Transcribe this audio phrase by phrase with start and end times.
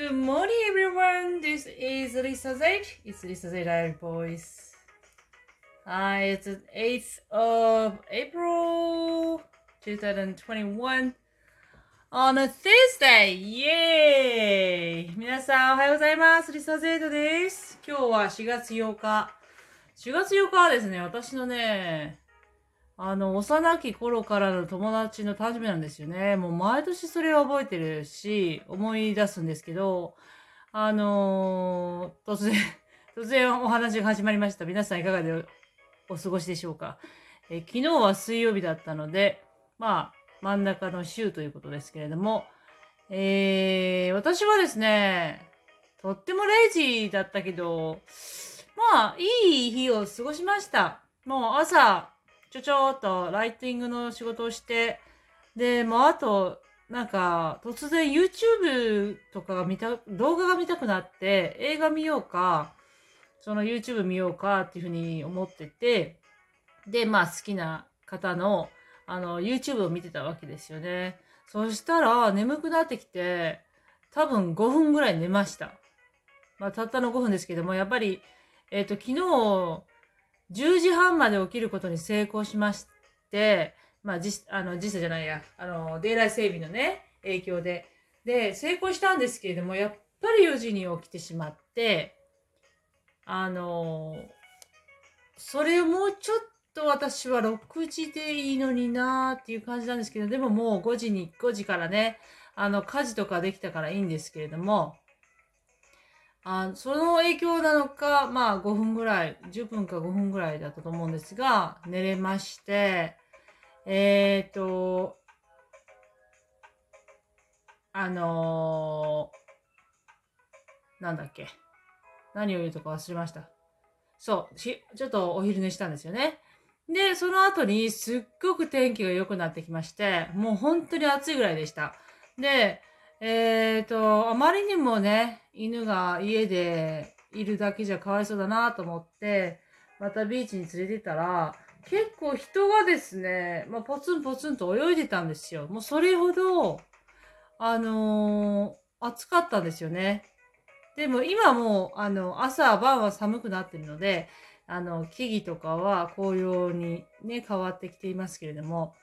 [0.00, 1.42] Good morning, everyone.
[1.42, 2.64] This is Lisa Z.
[3.04, 4.72] It's Lisa Z Diary Voice.
[5.84, 9.42] Hi, it's the 8th of April
[9.84, 11.14] 2021
[12.12, 13.34] on a Thursday.
[13.34, 16.50] イエーイ皆さんおはようございます。
[16.50, 17.78] リサゼイドです。
[17.86, 19.30] 今日は4月8日。
[19.96, 22.18] 4月8日はですね、私のね、
[23.02, 26.36] あの、幼き頃からの友達の誕生日なんですよね。
[26.36, 30.16] もう毎年それを覚えてるし、思い出すんですけど、
[30.70, 32.54] あのー突然、
[33.16, 34.66] 突然お話が始まりました。
[34.66, 35.46] 皆さんいかがで
[36.10, 36.98] お過ごしでしょうか。
[37.48, 39.42] え昨日は水曜日だったので、
[39.78, 42.44] まあ、真ん中の週ということですけれども、
[43.08, 45.48] えー、私はですね、
[46.02, 48.02] とってもレイジーだったけど、
[48.92, 51.00] まあ、いい日を過ごしました。
[51.24, 52.10] もう朝、
[52.50, 55.00] ちょちょっとライティングの仕事をして、
[55.56, 62.74] で、もうあと、なんか、突然 YouTube とかが見た、動画が見たくなって、映画見ようか、
[63.40, 66.16] その YouTube 見ようかっていうふうに思ってて、
[66.88, 68.68] で、まあ好きな方の、
[69.06, 71.18] あの、YouTube を見てたわけですよね。
[71.46, 73.60] そしたら、眠くなってきて、
[74.12, 75.72] 多分5分ぐらい寝ました。
[76.58, 78.20] まあ、たったの5分ですけども、やっぱり、
[78.72, 79.82] えっ、と、昨日、
[80.52, 82.86] 10時半まで起きることに成功しまし
[83.30, 87.86] て、まあ、じ、あの、時差じゃないや、あの、デイライ整備のね、影響で。
[88.24, 92.16] で、成功したんですけれども、やっぱり4時に起きてしまって、
[93.26, 94.16] あの、
[95.36, 96.38] それをもうちょっ
[96.74, 102.18] と私は6時でいいのになーっていう感じなんですけど、でももう5時に、5時からね、
[102.54, 104.96] あの、家事とかできたからいいんですけれども、
[106.44, 113.16] あその影響なのか、まあ5分ぐらい、10分か5分ぐらいだったと思うんですが、寝れまして、
[113.86, 115.18] えっ、ー、と、
[117.92, 119.40] あのー
[121.00, 121.48] なんだっけ。
[122.34, 123.48] 何を言うとか忘れました。
[124.18, 126.38] そう、しちょっとお昼寝したんですよね。
[126.88, 131.94] で、その後にすっごく天気が良くなってきまして、もう本当に暑いぐらいでした。
[132.38, 132.82] で、
[133.20, 139.60] えっ、と、あまりにもね、犬が家でいるだけじゃかわいそうだなと思って、
[139.98, 141.54] またビーチに連れてたら、
[141.84, 145.68] 結構人がですね、まあ、ポツンポツンと泳いでたんですよ。
[145.68, 146.80] もうそれほど、
[147.58, 150.22] あのー暑かったんですよね。
[150.96, 154.28] でも今もう、あの、朝晩は寒くなってるので、
[154.66, 158.94] あの、木々とかは紅葉にね、変わってきていますけれども。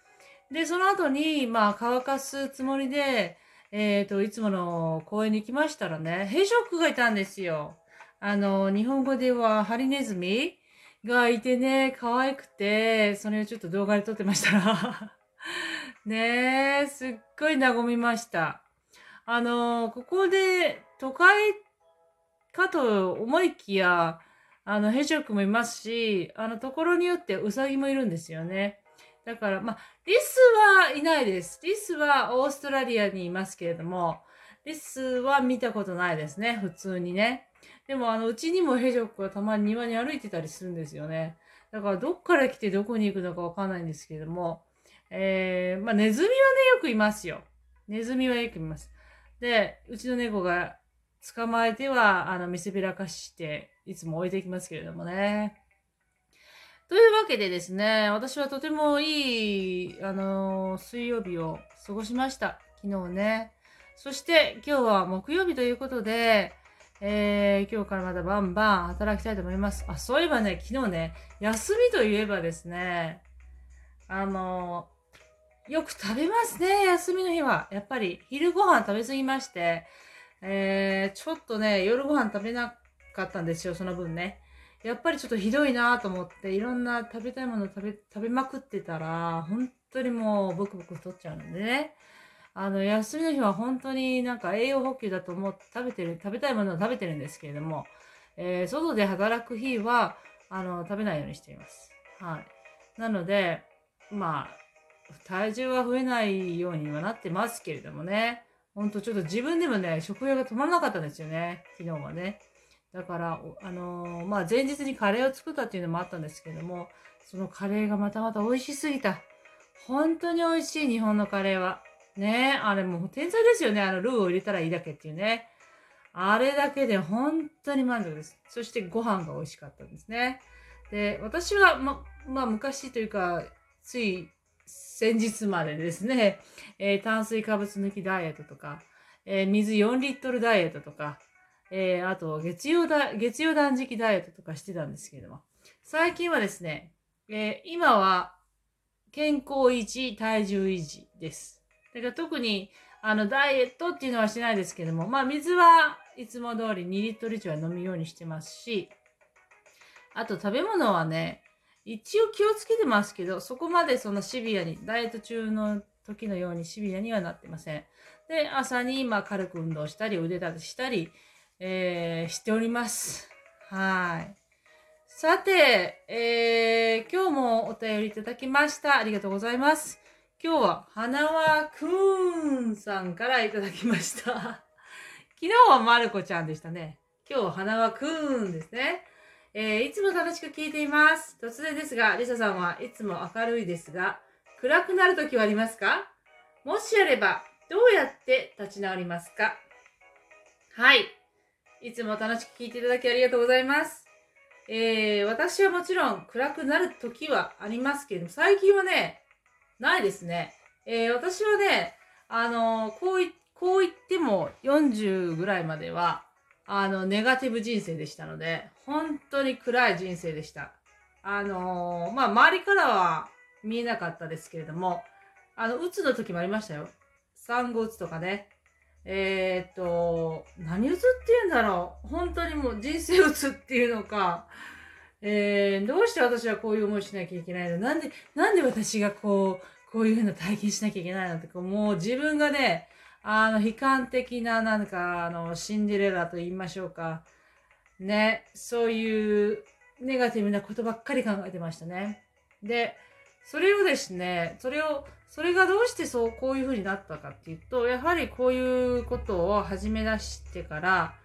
[0.52, 3.38] で、その後に、まあ、乾かすつもりで、
[3.72, 7.76] えっ、と、いつもの公園に行きましたらね、ヘジョックがいたんですよ。
[8.20, 10.58] あの、日本語ではハリネズミ
[11.06, 15.14] がいてね、可愛くて、それをちょっと動画で撮ってましたら、
[16.06, 18.62] ねえ、すっごい和みました。
[19.26, 21.54] あの、ここで都会
[22.54, 24.20] かと思いきや、
[24.64, 28.80] あの、ヘジョックもいますし、あの、ところによってウサギもいるんですよね。
[29.28, 30.40] だから、まあ、リス
[30.90, 31.60] はいないです。
[31.62, 34.22] リスはオーストラリアにいますけれども、
[34.64, 37.50] リスは見たことないですね、普通にね。
[37.90, 41.36] でも、あの、うちにもヘジョックがたまに庭に歩いてたりするんですよね。
[41.74, 44.62] だから、どっから来てどこに行くのかわかんないんですけれども、
[45.10, 46.38] えー、まあ、ネズミはね、
[46.76, 47.42] よくいますよ。
[47.90, 48.90] ネズミはよくいます。
[49.42, 50.78] で、うちの猫が
[51.36, 55.67] 捕まえては、あの、見せびらかして、いつも置いていきますけれどもね。
[56.90, 62.60] というわけでですね、私はとてもいい、あのー水曜日を過ごしました。
[62.82, 63.52] 昨日ね。
[63.98, 66.54] そして今日は木曜日ということで、
[67.02, 69.84] えー、今日からまたバンバン働きたいと思います。
[69.90, 73.22] あ、そういえばね、昨日ね、休みといえばですね、
[74.08, 77.68] あのーよく食べますね、休みの日は。
[77.70, 79.86] やっぱり昼ご飯食べ過ぎまして、
[80.42, 82.76] えー、ちょっとね、夜ご飯食べな
[83.14, 84.40] かったんですよ、その分ね。
[84.84, 91.96] やっぱりちょっとひどいなと思って、いろんな食べたいもの食べ、食べまくってたら、本当にもうブクブク太っちゃうのでね。
[92.54, 97.86] あの、休みの日は本当になんか栄養補給だと思って食べてる、食べたいものを食べてるんですけれども、
[98.36, 100.18] えー、外で働く日は、
[100.50, 101.92] あの、食べないようにしています。
[102.20, 103.00] はい。
[103.00, 103.64] なので、
[104.12, 104.58] まあ、
[105.26, 108.44] 体重は増えないようにはなってますけれどもね。
[108.74, 111.64] ほんとちょっと自分でもね、食欲が止まらなかったんですよね。
[111.78, 112.40] 昨日はね。
[112.98, 116.88] だから、あのーまあ、前日にカレーを作ったっていうのもあったんですけども、
[117.24, 119.22] そのカレーがまたまた美味しすぎた。
[119.86, 121.84] 本当に美味しい、日本のカレーは。
[122.16, 123.84] ねあれもう天才ですよね。
[123.84, 125.48] あの、ルーを入れたらいいだけっていうね。
[126.12, 128.36] あれだけで本当に満足です。
[128.50, 130.42] そしてご飯が美味しかったんですね。
[130.90, 133.44] で、私は、ま、まあ、昔というか、
[133.84, 134.28] つい
[134.66, 136.40] 先日までですね、
[136.80, 138.82] えー炭水化物抜きダイエットとか、
[139.24, 141.20] えー、水4リットルダイエットとか、
[141.72, 145.42] えー、あと月曜だ、月曜断食ダイエットとかしてたんですけれども、
[145.84, 146.94] 最近はですね、
[147.30, 148.36] えー、今は
[149.12, 151.62] 健康維持、体重維持です。
[151.94, 152.72] だから特に、
[153.02, 158.90] あの、ダイエットっていうのはしないですけども、まあ、水はいつも通り2リットル以上は飲むようにしてますし、
[160.14, 161.42] あと食べ物はね、
[161.86, 167.84] 一応気をつけてますけど、そこまでそのシビアに、ダイエット中の時のようにシビアにはなってません。
[168.28, 171.12] で、朝にまあ軽く運動したり、腕立てしたり、
[171.60, 173.30] えー、しております。
[173.70, 174.36] はい。
[175.08, 178.98] さて、えー、今日もお便りいただきました。
[179.00, 180.00] ありがとうございます。
[180.44, 184.32] 今日は、花輪くーんさんからいただきました。
[185.42, 187.00] 昨日はまる子ちゃんでしたね。
[187.28, 189.04] 今日は花輪くーんですね。
[189.56, 191.38] えー、いつも楽しく聞いています。
[191.42, 194.20] 突然ですが、リサさんはいつも明るいですが、
[194.62, 196.08] 暗くなる時はありますか？
[196.64, 199.58] もしあれば、どうやって立ち直りますか？
[200.76, 201.17] はい。
[201.82, 204.06] いつも楽しく聞いていただきありがとうございます。
[204.68, 209.22] えー、私はもちろん暗くなる時はありますけれども、最近はね、
[209.80, 210.54] ないですね。
[210.86, 211.96] えー、私はね、
[212.28, 216.24] あのー、こうい、こう言っても40ぐらいまでは、
[216.66, 220.74] あの、ネガティブ人生でしたので、本当に暗い人生でした。
[221.22, 223.30] あのー、まあ、周りからは
[223.64, 225.04] 見えなかったですけれども、
[225.56, 226.90] あの、うつの時もありましたよ。
[227.34, 228.50] 産後うつとかね。
[229.06, 232.08] えー、と、何うつって言うんだろう。
[232.08, 234.48] 本当にもう人生うつっていうのか、
[235.22, 237.78] えー、どうして私はこういう思いしなきゃいけないの？
[237.80, 242.88] なんで、なんで私がこう、こういうふうな体験しなきゃいけないのって、もう自分がね、
[243.24, 247.24] あの、悲観的な、なんか、あの、シンデレラと言いましょうか。
[248.00, 249.64] ね、そういう
[250.00, 252.24] ネガティブなことばっかり考えてましたね。
[252.62, 252.96] で、
[253.46, 261.16] それをですね、それを、それがどうしてそう、こういう風になったかっていうと、やはりこういうことを始め出してから、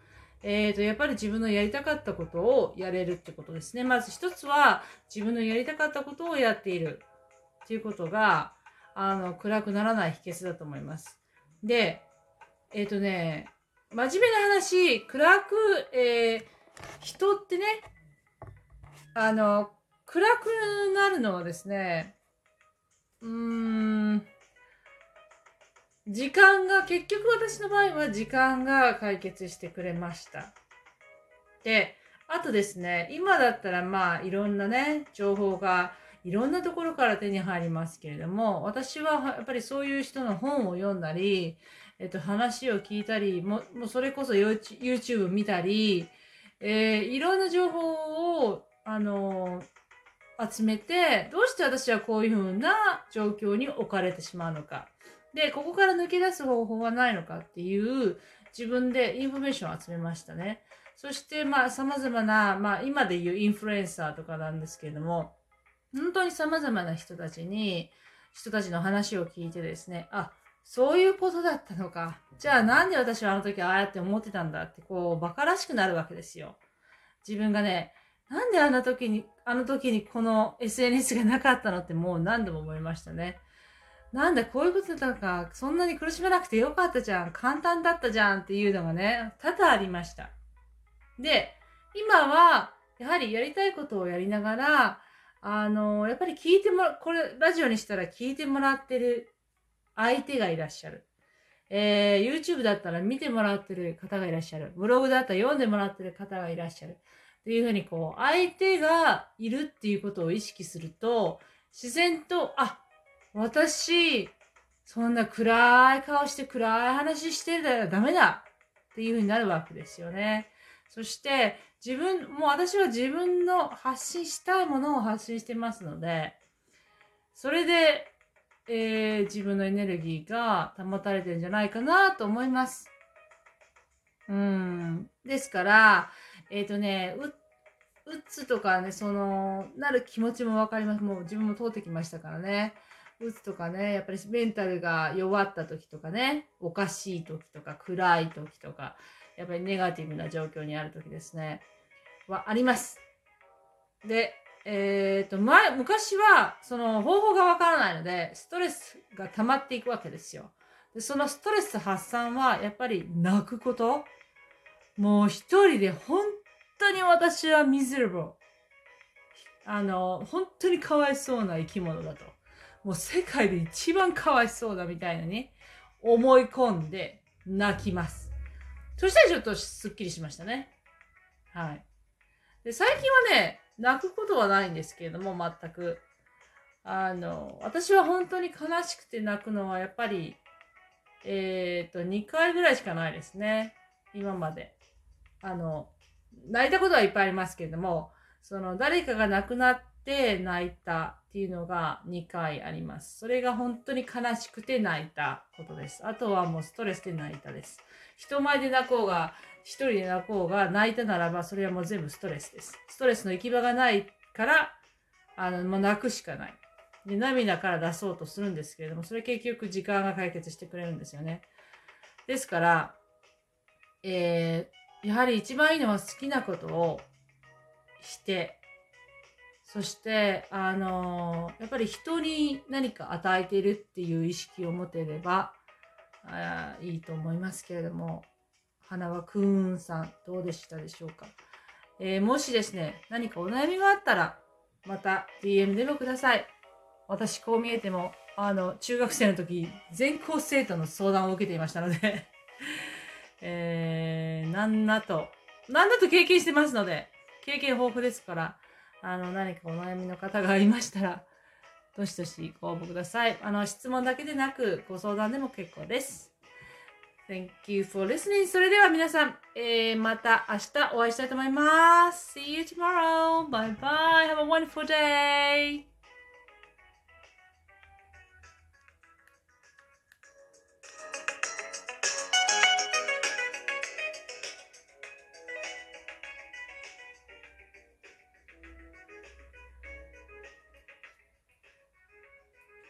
[0.43, 3.85] えっ、ー、と、やっぱり自分のやりたかったことをやれるってことですね。
[3.85, 4.83] まず一つは、
[5.15, 7.01] 自分のやりたかったことをやっている
[7.65, 8.53] っていうことが、
[8.95, 11.21] あの、暗くならない秘訣だと思います。
[11.63, 12.03] で、
[12.73, 13.49] えっ、ー、とね、
[13.93, 15.55] 真面目な話、暗く、
[15.93, 16.45] えー、
[17.01, 17.65] 人ってね、
[19.15, 19.71] あの、
[20.07, 20.47] 暗く
[20.95, 22.17] なるのはですね、
[23.23, 24.27] うーん、
[26.09, 30.53] 時間が、結局私の場合は時間が解決してくれました。
[31.63, 31.97] で、
[32.29, 35.93] あとですね、今だったらまあいろんなね、情報が
[36.25, 41.57] いろんなところから手に入りますけれども、私はやっぱりそういう人の本を読んだり、
[41.99, 46.09] えっと、話を聞いたり、ももうそれこそ YouTube 見たり、
[46.59, 49.65] えー、いろんな情報を、あのー、
[50.51, 54.89] 集めて、どうして私はこういうふうな状況に置かれてしまうのか。
[55.35, 58.19] で、ここから抜け出す方法はないのかっていう
[58.57, 60.63] 自分でインフォメーションを集めましたね。
[60.97, 65.35] そして、まあ、様々な、まあ、今で言うインフルエンサーとかなんですけれども、
[65.95, 67.91] 本当に様々な人たちに、
[68.35, 70.33] 人たちの話を聞いてですね、あ、
[70.65, 72.21] そういうことだったのか。
[72.39, 76.57] じゃあなんで私はあの時ああやって思ってたんだって、こう、馬鹿らしくなるわけですよ。
[77.27, 77.93] 自分がね、
[78.29, 83.39] なんであんな時に、あの時にこの SNS がなかったのってもう何度も思いましたね。
[84.13, 87.33] なんだ、こういうことだか、そんなに苦しめなくてよかったじゃん。
[87.33, 90.31] 簡単だったじゃんっていうのがね、多々ありました。
[91.19, 91.51] で、
[91.95, 95.01] 今は、やはりやりたいことをやりながら、
[95.41, 99.33] あの、やっぱり聞いてもら、これ、ラジオにしたら聞いてもらってる
[99.97, 101.07] 相手がいらっしゃる。
[101.71, 104.73] えー、YouTube だったら見てもらってる方がいらっしゃる。
[104.77, 106.99] ブログだったら読んでもらってる方がいらっしゃる。
[107.43, 111.41] っていうふうにこう、相手がいるっていうことを意識すると、
[111.73, 112.81] 自然と、あ、
[113.35, 114.29] 私、
[114.85, 118.45] そんな暗い顔して暗い話してたらダメだ
[118.93, 120.49] っていうふうになるわけですよね。
[120.89, 126.35] そして、自分、もう私は自分の発信したいものを発信してますので、
[127.35, 128.13] それで
[128.69, 132.89] えー、自分のエネルギーが保たれてるんじゃないかなと思います。
[134.29, 135.11] うん。
[135.25, 136.11] ですから、
[136.53, 137.33] えっ、ー、とね、う、う
[138.29, 141.03] つとかね、その、なる気持ちもわかります。
[141.03, 142.75] もう自分も通ってきましたからね。
[143.21, 148.97] うつとかね、やっぱりメンタルが弱った時とかね、おかしい時とか、暗い時とか、
[149.39, 151.63] やっぱりネガティブな状況にある時ですね、
[152.29, 153.01] はあります。
[154.07, 154.35] で、
[154.67, 160.51] えっ、ー、と、前、昔は、その方法がわからないので、ストレスが溜まっていくわけですよ。
[160.95, 164.05] で、そのストレス発散は、やっぱり泣くこと。
[164.99, 166.21] もう一人で本
[166.83, 168.33] 当に私はミズラブ。
[169.65, 172.25] あの、本当にかわいそうな生き物だと。
[172.83, 175.53] もう世界で一番かわいそうだみたいなね、
[176.01, 178.31] 思い込んで、泣きます。
[178.97, 180.69] そしたらちょっとすっきりしましたね。
[181.53, 181.85] はい。
[182.65, 185.99] で、最近はね、泣くことはないんですけれども、全く。
[186.85, 190.37] あの、私は本当に悲しくて泣くのはやっぱり、
[191.25, 193.75] えっ、と、2回ぐらいしかないですね。
[194.15, 194.75] 今まで。
[195.43, 195.89] あの、
[196.49, 198.13] 泣いたことはいっぱいありますけれども、
[198.43, 203.19] その、誰かが亡くなって泣いたっていうのが2回あります。
[203.19, 206.07] それが本当に悲しくて泣いたことです。
[206.07, 207.81] あとはもうストレスで泣いたです。
[208.17, 209.35] 人前で泣こうが、
[209.65, 212.79] 一人で泣こうが、泣いたならば、それはもう全部ストレスです。
[212.89, 214.73] ストレスの行き場がないから、
[215.37, 216.55] あの、もう泣くしかない。
[217.07, 221.43] で、涙から出そうとするんですけれども、それ結局時間が解決してくれるんですよね。
[222.27, 222.95] ですから、
[224.03, 227.01] えー、やはり一番いいのは好きなことを
[228.01, 228.59] して、
[229.65, 235.53] そして、あのやっぱり人に何か与えているっていう意識を持てれば、
[236.27, 238.23] あいいと思いますけれども、
[238.87, 241.27] 花輪くんさん、どうでしたでしょうか？
[242.01, 244.39] えーもしですね、何かお悩みがあったら、
[244.87, 246.47] また DM でもください。
[247.09, 252.27] 私、こう見えても、あの、中学生の時、全校生徒の相談を受けていましたので、
[253.43, 255.29] えー、なんなと、
[255.69, 257.09] なんだと経験してますので、
[257.45, 258.57] 経験豊富ですから、
[259.03, 261.23] あの、何かお悩みの方がいましたら、
[261.97, 263.39] どしどしご応募ください。
[263.43, 266.33] あの、質問だけでなく、ご相談でも結構です。
[267.29, 268.47] Thank you for listening.
[268.47, 272.39] それでは皆さん、えー、また明日お会いしたいと思います。
[272.39, 273.49] See you tomorrow.
[273.49, 274.29] Bye bye.
[274.29, 275.92] Have a wonderful day.